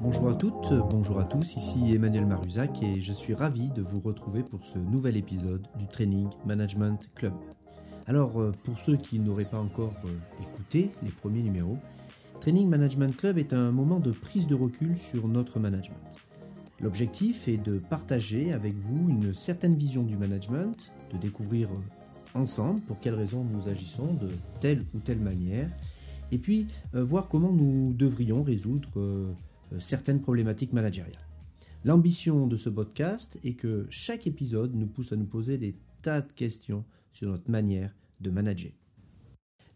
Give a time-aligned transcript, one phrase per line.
[0.00, 4.00] Bonjour à toutes, bonjour à tous, ici Emmanuel Maruzac et je suis ravi de vous
[4.00, 7.34] retrouver pour ce nouvel épisode du Training Management Club.
[8.08, 11.78] Alors, euh, pour ceux qui n'auraient pas encore euh, écouté les premiers numéros,
[12.40, 16.16] Training Management Club est un moment de prise de recul sur notre management.
[16.80, 21.68] L'objectif est de partager avec vous une certaine vision du management, de découvrir
[22.34, 24.28] ensemble pour quelles raisons nous agissons de
[24.60, 25.70] telle ou telle manière,
[26.30, 29.34] et puis voir comment nous devrions résoudre
[29.78, 31.26] certaines problématiques managériales.
[31.84, 36.20] L'ambition de ce podcast est que chaque épisode nous pousse à nous poser des tas
[36.20, 38.72] de questions sur notre manière de manager.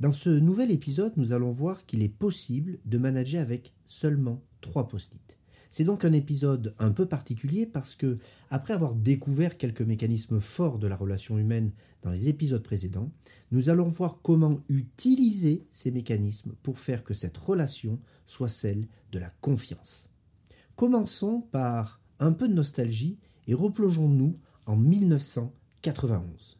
[0.00, 4.88] Dans ce nouvel épisode, nous allons voir qu'il est possible de manager avec seulement trois
[4.88, 5.38] post-it.
[5.72, 8.18] C'est donc un épisode un peu particulier parce que,
[8.50, 11.72] après avoir découvert quelques mécanismes forts de la relation humaine
[12.02, 13.10] dans les épisodes précédents,
[13.52, 19.18] nous allons voir comment utiliser ces mécanismes pour faire que cette relation soit celle de
[19.18, 20.10] la confiance.
[20.76, 26.58] Commençons par un peu de nostalgie et replongeons-nous en 1991.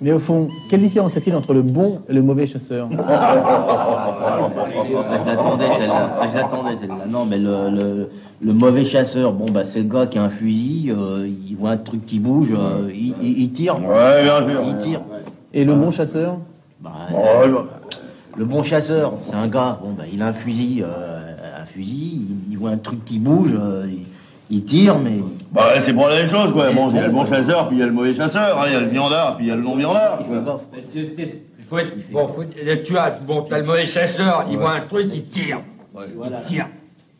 [0.00, 2.88] Mais au fond, quelle différence y a-t-il entre le bon et le mauvais chasseur?
[3.08, 3.36] Ah,
[5.20, 6.18] Je l'attendais celle-là.
[6.20, 7.04] Ah, je l'attendais celle-là.
[7.08, 8.08] Non, mais le,
[8.40, 11.70] le, mauvais chasseur, bon, bah, c'est le gars qui a un fusil, euh, il voit
[11.70, 13.76] un truc qui bouge, euh, il, il, tire.
[13.80, 14.62] Ouais, bien sûr.
[14.68, 15.00] Il tire.
[15.52, 16.38] Et le bon chasseur?
[16.80, 16.90] Bah,
[18.36, 22.26] Le bon chasseur, c'est un gars, bon, bah, il a un fusil, euh, un fusil,
[22.50, 23.56] il, voit un truc qui bouge,
[24.50, 25.22] il tire, mais.
[25.50, 26.70] Bah, c'est pour la même chose, quoi.
[26.72, 28.64] Bon, il y a le bon chasseur, puis il y a le mauvais chasseur, hein.
[28.66, 30.20] il y a le viandard, puis il y a le non-viandard.
[30.20, 31.76] Il faut,
[32.12, 35.60] bon, faut, tu as, bon, as le mauvais chasseur, il voit un truc, il tire.
[35.96, 36.68] Il tire.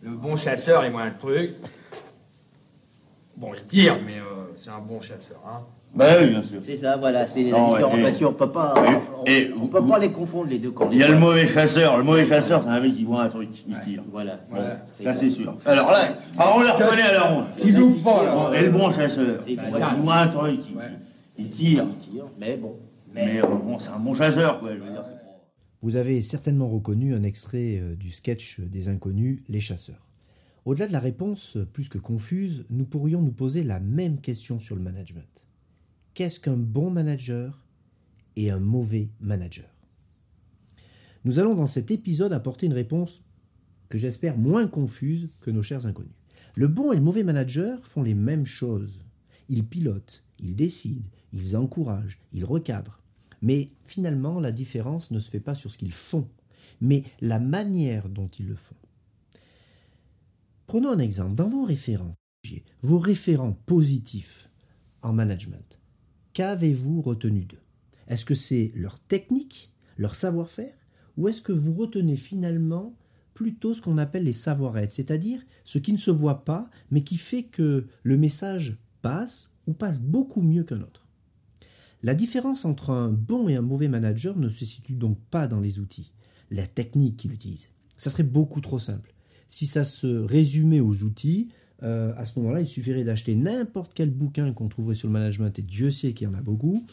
[0.03, 1.53] Le bon chasseur, il voit un truc.
[3.37, 5.63] Bon, il tire, mais euh, c'est un bon chasseur, hein.
[5.99, 6.61] Bah oui, bien sûr.
[6.63, 8.23] C'est ça, voilà, c'est la différence.
[8.23, 8.73] on peut pas,
[9.27, 10.73] et, on, peut pas les confondre les deux.
[10.93, 11.99] Il y a le mauvais chasseur.
[11.99, 14.05] Le mauvais chasseur, c'est un mec qui voit un truc, il tire.
[14.13, 14.39] Voilà.
[14.93, 15.57] ça c'est sûr.
[15.67, 15.99] Alors là,
[16.55, 17.47] on le reconnaît à la ronde.
[17.61, 18.53] Tu loupe pas là.
[18.57, 19.59] Et le bon chasseur, il
[20.01, 20.61] voit un truc,
[21.37, 21.85] il, tire.
[21.85, 22.77] Il tire, mais bon.
[23.13, 24.69] Mais, euh, bon, c'est un bon chasseur, quoi.
[24.69, 25.03] Je veux dire,
[25.83, 30.07] Vous avez certainement reconnu un extrait euh, du sketch des inconnus, Les chasseurs.
[30.65, 34.77] Au-delà de la réponse plus que confuse, nous pourrions nous poser la même question sur
[34.77, 35.48] le management
[36.19, 37.65] qu'est-ce qu'un bon manager
[38.35, 39.73] et un mauvais manager?
[41.23, 43.23] Nous allons dans cet épisode apporter une réponse
[43.89, 46.17] que j'espère moins confuse que nos chers inconnus.
[46.57, 49.05] Le bon et le mauvais manager font les mêmes choses.
[49.49, 53.01] Ils pilotent, ils décident, ils encouragent, ils recadrent.
[53.41, 56.29] Mais finalement, la différence ne se fait pas sur ce qu'ils font,
[56.81, 58.75] mais la manière dont ils le font.
[60.67, 61.37] Prenons un exemple.
[61.37, 62.17] Dans vos référents,
[62.83, 64.51] vos référents positifs
[65.03, 65.78] en management,
[66.39, 67.59] Qu'avez-vous retenu d'eux?
[68.07, 70.73] Est-ce que c'est leur technique, leur savoir-faire,
[71.17, 72.95] ou est-ce que vous retenez finalement
[73.35, 77.17] plutôt ce qu'on appelle les savoir-être, c'est-à-dire ce qui ne se voit pas, mais qui
[77.17, 81.09] fait que le message passe ou passe beaucoup mieux qu'un autre?
[82.05, 85.59] La différence entre un bon et un mauvais manager ne se situe donc pas dans
[85.59, 86.13] les outils,
[86.53, 87.67] la technique qu'il utilise.
[87.97, 89.13] Ça serait beaucoup trop simple.
[89.49, 91.49] Si ça se résumait aux outils,
[91.83, 95.59] euh, à ce moment-là, il suffirait d'acheter n'importe quel bouquin qu'on trouverait sur le management,
[95.59, 96.85] et Dieu sait qu'il y en a beaucoup,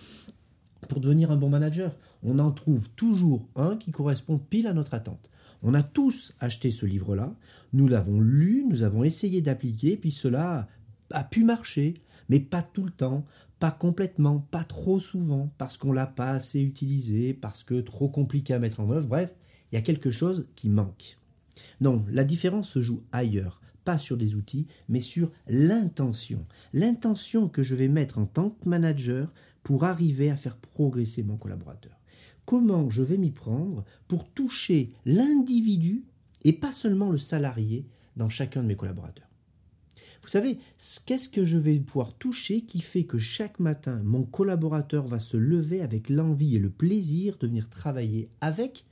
[0.87, 1.95] pour devenir un bon manager.
[2.23, 5.29] On en trouve toujours un qui correspond pile à notre attente.
[5.63, 7.33] On a tous acheté ce livre-là,
[7.73, 10.67] nous l'avons lu, nous avons essayé d'appliquer, puis cela
[11.11, 11.95] a pu marcher,
[12.29, 13.25] mais pas tout le temps,
[13.59, 18.53] pas complètement, pas trop souvent, parce qu'on l'a pas assez utilisé, parce que trop compliqué
[18.53, 19.33] à mettre en œuvre, bref,
[19.71, 21.17] il y a quelque chose qui manque.
[21.81, 26.45] Non, la différence se joue ailleurs pas sur des outils, mais sur l'intention.
[26.73, 29.31] L'intention que je vais mettre en tant que manager
[29.63, 31.97] pour arriver à faire progresser mon collaborateur.
[32.43, 36.03] Comment je vais m'y prendre pour toucher l'individu
[36.43, 39.27] et pas seulement le salarié dans chacun de mes collaborateurs.
[40.21, 40.57] Vous savez,
[41.05, 45.37] qu'est-ce que je vais pouvoir toucher qui fait que chaque matin, mon collaborateur va se
[45.37, 48.85] lever avec l'envie et le plaisir de venir travailler avec,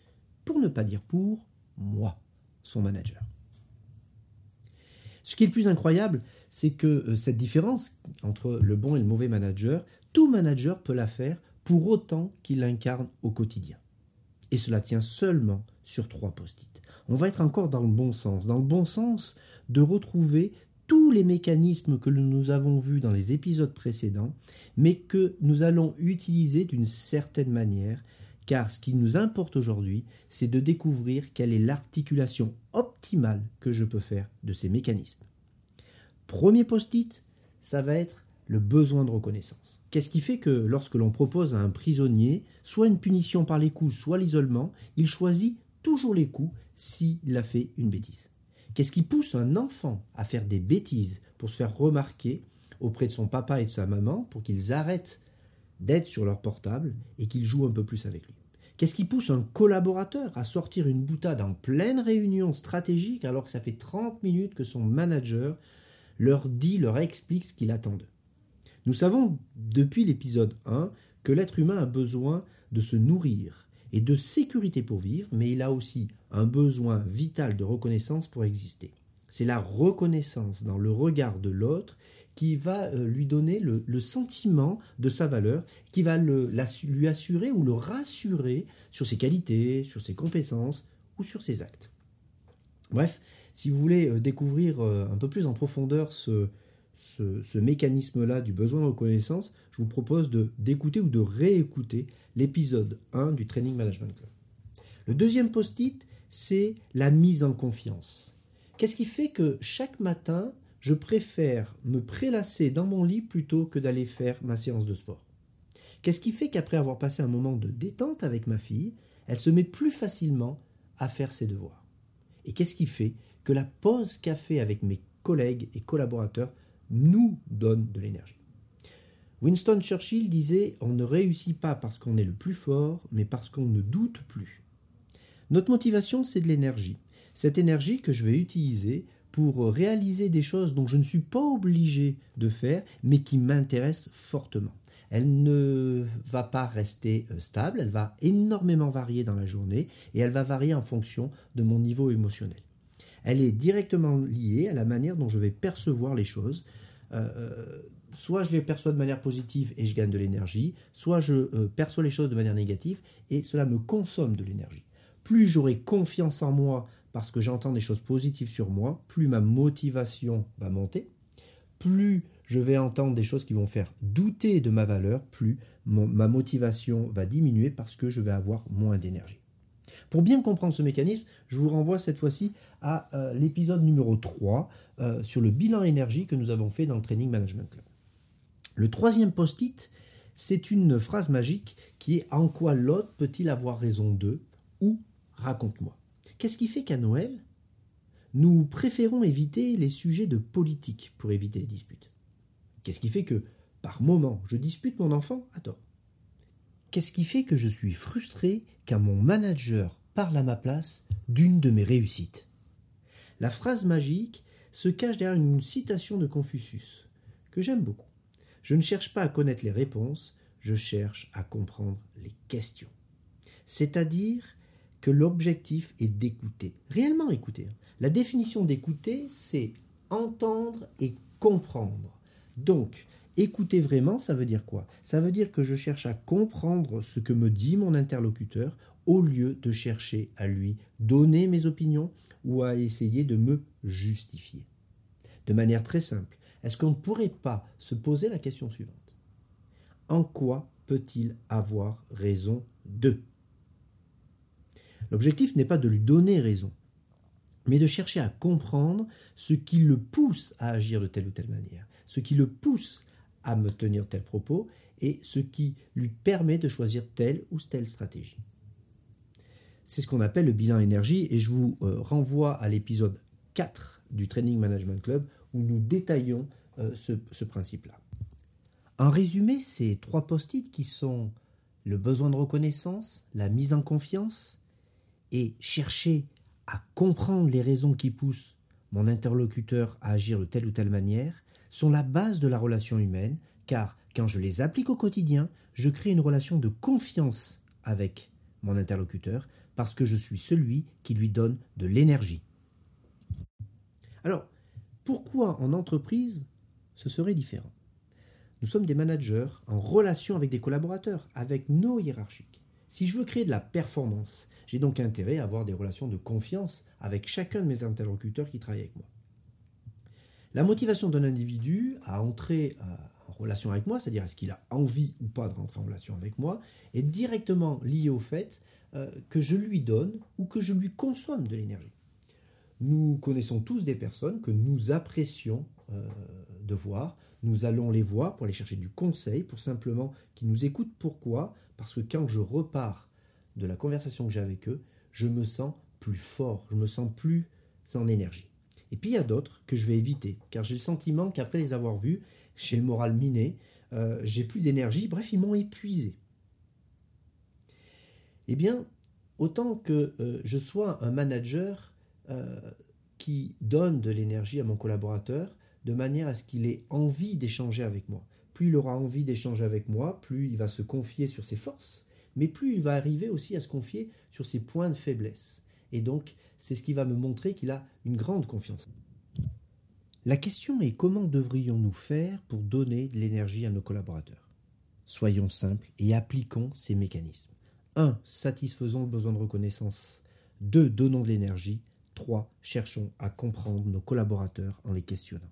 [0.46, 1.46] pour ne pas dire pour,
[1.78, 2.20] moi,
[2.62, 3.22] son manager.
[5.24, 9.00] Ce qui est le plus incroyable, c'est que euh, cette différence entre le bon et
[9.00, 13.78] le mauvais manager, tout manager peut la faire pour autant qu'il l'incarne au quotidien.
[14.52, 16.82] Et cela tient seulement sur trois post-it.
[17.10, 19.36] On va être encore dans le bon sens, dans le bon sens
[19.70, 20.52] de retrouver
[20.88, 24.36] tous les mécanismes que nous avons vus dans les épisodes précédents,
[24.78, 28.04] mais que nous allons utiliser d'une certaine manière
[28.46, 33.86] car ce qui nous importe aujourd'hui, c'est de découvrir quelle est l'articulation optimale que je
[33.86, 35.24] peux faire de ces mécanismes.
[36.28, 37.26] Premier post-it,
[37.60, 39.80] ça va être le besoin de reconnaissance.
[39.90, 43.70] Qu'est-ce qui fait que lorsque l'on propose à un prisonnier soit une punition par les
[43.70, 48.30] coups, soit l'isolement, il choisit toujours les coups s'il a fait une bêtise?
[48.74, 52.44] Qu'est-ce qui pousse un enfant à faire des bêtises pour se faire remarquer
[52.80, 55.22] auprès de son papa et de sa maman pour qu'ils arrêtent
[55.86, 58.36] d'être sur leur portable et qu'ils jouent un peu plus avec lui
[58.78, 63.52] Qu'est-ce qui pousse un collaborateur à sortir une boutade en pleine réunion stratégique alors que
[63.52, 65.58] ça fait 30 minutes que son manager
[66.18, 68.08] leur dit, leur explique ce qu'il attend d'eux?
[68.86, 70.92] Nous savons depuis l'épisode 1
[71.24, 75.62] que l'être humain a besoin de se nourrir et de sécurité pour vivre, mais il
[75.62, 78.92] a aussi un besoin vital de reconnaissance pour exister.
[79.30, 81.98] C'est la reconnaissance dans le regard de l'autre
[82.36, 87.64] qui va euh, lui donner le, sentiment de sa valeur, qui va lui assurer ou
[87.64, 90.88] le rassurer sur ses qualités, sur ses compétences
[91.18, 91.92] ou sur ses actes.
[92.92, 93.22] Bref,
[93.54, 96.50] si vous voulez euh, découvrir euh, un peu plus en profondeur ce,
[96.96, 103.32] ce, mécanisme-là du besoin de reconnaissance, je vous propose d'écouter ou de réécouter l'épisode 1
[103.32, 104.30] du Training Management Club.
[105.08, 108.34] Le deuxième post-it, c'est la mise en confiance.
[108.78, 110.52] Qu'est-ce qui fait que chaque matin,
[110.84, 115.24] je préfère me prélasser dans mon lit plutôt que d'aller faire ma séance de sport
[116.02, 118.92] Qu'est-ce qui fait qu'après avoir passé un moment de détente avec ma fille,
[119.28, 120.62] elle se met plus facilement
[120.98, 121.86] à faire ses devoirs?
[122.44, 123.14] Et qu'est-ce qui fait
[123.46, 126.52] que la pause café avec mes collègues et collaborateurs
[126.90, 128.36] nous donne de l'énergie?
[129.42, 133.50] Winston Churchill disait On ne réussit pas parce qu'on est le plus fort, mais parce
[133.50, 134.66] qu'on ne doute plus.
[135.50, 136.98] Notre motivation, c'est de l'énergie.
[137.34, 141.44] Cette énergie que je vais utiliser pour réaliser des choses dont je ne suis pas
[141.44, 144.74] obligé de faire, mais qui m'intéressent fortement.
[145.10, 150.20] Elle ne va pas rester euh, stable, elle va énormément varier dans la journée et
[150.20, 152.60] elle va varier en fonction de mon niveau émotionnel.
[153.24, 156.64] Elle est directement liée à la manière dont je vais percevoir les choses,
[157.12, 157.82] euh, euh,
[158.16, 162.04] soit je les perçois de manière positive et je gagne de l'énergie, soit je perçois
[162.04, 163.02] les choses de manière négative
[163.32, 164.84] et cela me consomme de l'énergie.
[165.24, 169.40] Plus j'aurai confiance en moi parce que j'entends des choses positives sur moi, plus ma
[169.40, 171.10] motivation va monter,
[171.80, 176.28] plus je vais entendre des choses qui vont faire douter de ma valeur, plus ma
[176.28, 179.40] motivation va diminuer parce que je vais avoir moins d'énergie.
[180.10, 184.70] Pour bien comprendre ce mécanisme, je vous renvoie cette fois-ci à euh, l'épisode numéro 3
[185.00, 187.86] euh, sur le bilan énergie que nous avons fait dans le Training Management Club.
[188.76, 189.90] Le troisième post-it,
[190.36, 194.42] c'est une phrase magique qui est En quoi l'autre peut-il avoir raison d'eux?
[194.82, 195.02] ou
[195.34, 195.98] Raconte-moi.
[196.38, 197.44] Qu'est-ce qui fait qu'à Noël,
[198.34, 202.10] nous préférons éviter les sujets de politique pour éviter les disputes?
[202.84, 203.44] Qu'est-ce qui fait que,
[203.82, 205.48] par moment, je dispute mon enfant?
[205.54, 205.80] À tort
[206.92, 211.60] Qu'est-ce qui fait que je suis frustré quand mon manager parle à ma place d'une
[211.60, 212.48] de mes réussites?
[213.40, 217.08] La phrase magique se cache derrière une citation de Confucius,
[217.52, 218.10] que j'aime beaucoup.
[218.64, 222.90] Je ne cherche pas à connaître les réponses, je cherche à comprendre les questions.
[223.66, 224.44] C'est-à-dire
[225.04, 227.68] que l'objectif est d'écouter, réellement écouter.
[228.00, 229.74] La définition d'écouter, c'est
[230.10, 232.18] entendre et comprendre.
[232.56, 233.06] Donc,
[233.36, 234.88] écouter vraiment, ça veut dire quoi?
[235.04, 239.22] Ça veut dire que je cherche à comprendre ce que me dit mon interlocuteur au
[239.22, 242.10] lieu de chercher à lui donner mes opinions
[242.46, 244.64] ou à essayer de me justifier.
[245.48, 248.96] De manière très simple, est-ce qu'on ne pourrait pas se poser la question suivante?
[250.08, 253.20] En quoi peut-il avoir raison de
[255.14, 256.72] L'objectif n'est pas de lui donner raison,
[257.68, 261.50] mais de chercher à comprendre ce qui le pousse à agir de telle ou telle
[261.50, 263.06] manière, ce qui le pousse
[263.44, 264.68] à me tenir tel propos
[265.02, 268.40] et ce qui lui permet de choisir telle ou telle stratégie.
[269.86, 273.20] C'est ce qu'on appelle le bilan énergie et je vous euh, renvoie à l'épisode
[273.54, 276.48] 4 du Training Management Club où nous détaillons
[276.80, 278.00] euh, ce, ce principe-là.
[278.98, 281.30] En résumé, ces trois post-it qui sont
[281.84, 284.58] le besoin de reconnaissance, la mise en confiance
[285.34, 286.26] et chercher
[286.68, 288.58] à comprendre les raisons qui poussent
[288.94, 293.00] mon interlocuteur à agir de telle ou telle manière sont la base de la relation
[293.00, 298.32] humaine car quand je les applique au quotidien, je crée une relation de confiance avec
[298.62, 302.44] mon interlocuteur parce que je suis celui qui lui donne de l'énergie.
[304.24, 304.46] Alors,
[305.04, 306.44] pourquoi en entreprise
[306.96, 307.72] ce serait différent?
[308.62, 312.63] Nous sommes des managers en relation avec des collaborateurs, avec nos hiérarchiques.
[312.94, 316.16] Si je veux créer de la performance, j'ai donc intérêt à avoir des relations de
[316.16, 319.08] confiance avec chacun de mes interlocuteurs qui travaillent avec moi.
[320.54, 322.96] La motivation d'un individu à entrer euh,
[323.30, 326.16] en relation avec moi, c'est-à-dire est-ce qu'il a envie ou pas de rentrer en relation
[326.16, 326.62] avec moi,
[326.94, 328.62] est directement liée au fait
[328.94, 331.96] euh, que je lui donne ou que je lui consomme de l'énergie.
[332.80, 336.08] Nous connaissons tous des personnes que nous apprécions euh,
[336.64, 340.64] de voir, Nous allons les voir pour aller chercher du conseil, pour simplement qu'ils nous
[340.64, 340.94] écoutent.
[341.00, 341.56] Pourquoi?
[341.78, 343.10] Parce que quand je repars
[343.56, 347.10] de la conversation que j'ai avec eux, je me sens plus fort, je me sens
[347.16, 347.48] plus
[347.96, 348.48] en énergie.
[348.92, 351.58] Et puis il y a d'autres que je vais éviter, car j'ai le sentiment qu'après
[351.58, 352.22] les avoir vus,
[352.56, 353.58] j'ai le moral miné,
[353.94, 356.16] euh, j'ai plus d'énergie, bref, ils m'ont épuisé.
[358.48, 358.86] Eh bien,
[359.40, 361.94] autant que euh, je sois un manager
[362.30, 362.60] euh,
[363.18, 367.84] qui donne de l'énergie à mon collaborateur, de manière à ce qu'il ait envie d'échanger
[367.84, 368.26] avec moi.
[368.54, 372.06] Plus il aura envie d'échanger avec moi, plus il va se confier sur ses forces,
[372.36, 375.64] mais plus il va arriver aussi à se confier sur ses points de faiblesse.
[375.92, 378.88] Et donc, c'est ce qui va me montrer qu'il a une grande confiance.
[380.26, 384.50] La question est comment devrions-nous faire pour donner de l'énergie à nos collaborateurs?
[385.06, 387.52] Soyons simples et appliquons ces mécanismes.
[387.96, 388.18] 1.
[388.24, 390.22] Satisfaisons le besoin de reconnaissance.
[390.62, 390.90] 2.
[390.90, 391.82] Donnons de l'énergie.
[392.16, 392.50] 3.
[392.62, 395.50] Cherchons à comprendre nos collaborateurs en les questionnant.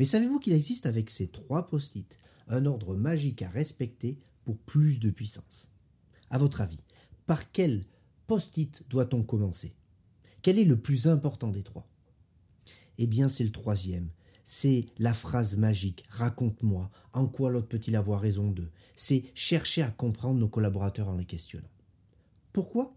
[0.00, 4.98] Mais savez-vous qu'il existe avec ces trois post-it un ordre magique à respecter pour plus
[4.98, 5.68] de puissance?
[6.30, 6.82] À votre avis,
[7.26, 7.84] par quel
[8.26, 9.74] post-it doit-on commencer?
[10.40, 11.86] Quel est le plus important des trois?
[12.96, 14.08] Eh bien, c'est le troisième.
[14.42, 18.70] C'est la phrase magique Raconte-moi, en quoi l'autre peut-il avoir raison d'eux?
[18.96, 21.68] C'est chercher à comprendre nos collaborateurs en les questionnant.
[22.54, 22.96] Pourquoi?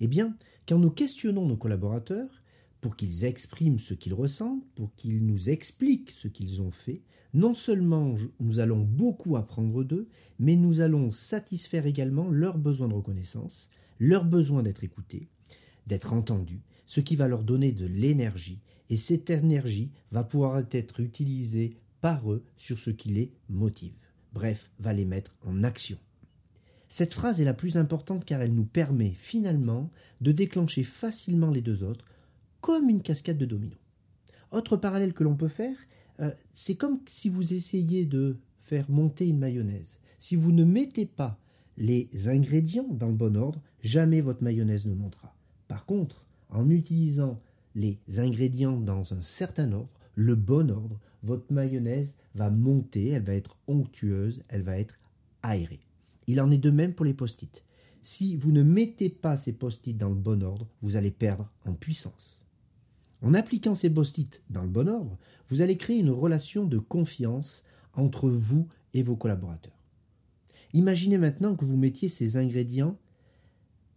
[0.00, 2.41] Eh bien, quand nous questionnons nos collaborateurs,
[2.82, 7.00] pour qu'ils expriment ce qu'ils ressentent, pour qu'ils nous expliquent ce qu'ils ont fait,
[7.32, 10.08] non seulement nous allons beaucoup apprendre d'eux,
[10.40, 13.70] mais nous allons satisfaire également leurs besoins de reconnaissance,
[14.00, 15.28] leurs besoins d'être écoutés,
[15.86, 18.60] d'être entendus, ce qui va leur donner de l'énergie,
[18.90, 23.94] et cette énergie va pouvoir être utilisée par eux sur ce qui les motive,
[24.32, 25.98] bref, va les mettre en action.
[26.88, 29.88] Cette phrase est la plus importante car elle nous permet finalement
[30.20, 32.04] de déclencher facilement les deux autres
[32.62, 33.78] comme une cascade de dominos.
[34.52, 35.76] Autre parallèle que l'on peut faire,
[36.20, 39.98] euh, c'est comme si vous essayiez de faire monter une mayonnaise.
[40.18, 41.38] Si vous ne mettez pas
[41.76, 45.34] les ingrédients dans le bon ordre, jamais votre mayonnaise ne montera.
[45.68, 47.40] Par contre, en utilisant
[47.74, 53.34] les ingrédients dans un certain ordre, le bon ordre, votre mayonnaise va monter, elle va
[53.34, 54.98] être onctueuse, elle va être
[55.42, 55.80] aérée.
[56.28, 57.64] Il en est de même pour les post-it.
[58.02, 61.72] Si vous ne mettez pas ces post-it dans le bon ordre, vous allez perdre en
[61.72, 62.41] puissance.
[63.22, 65.16] En appliquant ces post-it dans le bon ordre,
[65.48, 67.62] vous allez créer une relation de confiance
[67.94, 69.78] entre vous et vos collaborateurs.
[70.72, 72.98] Imaginez maintenant que vous mettiez ces ingrédients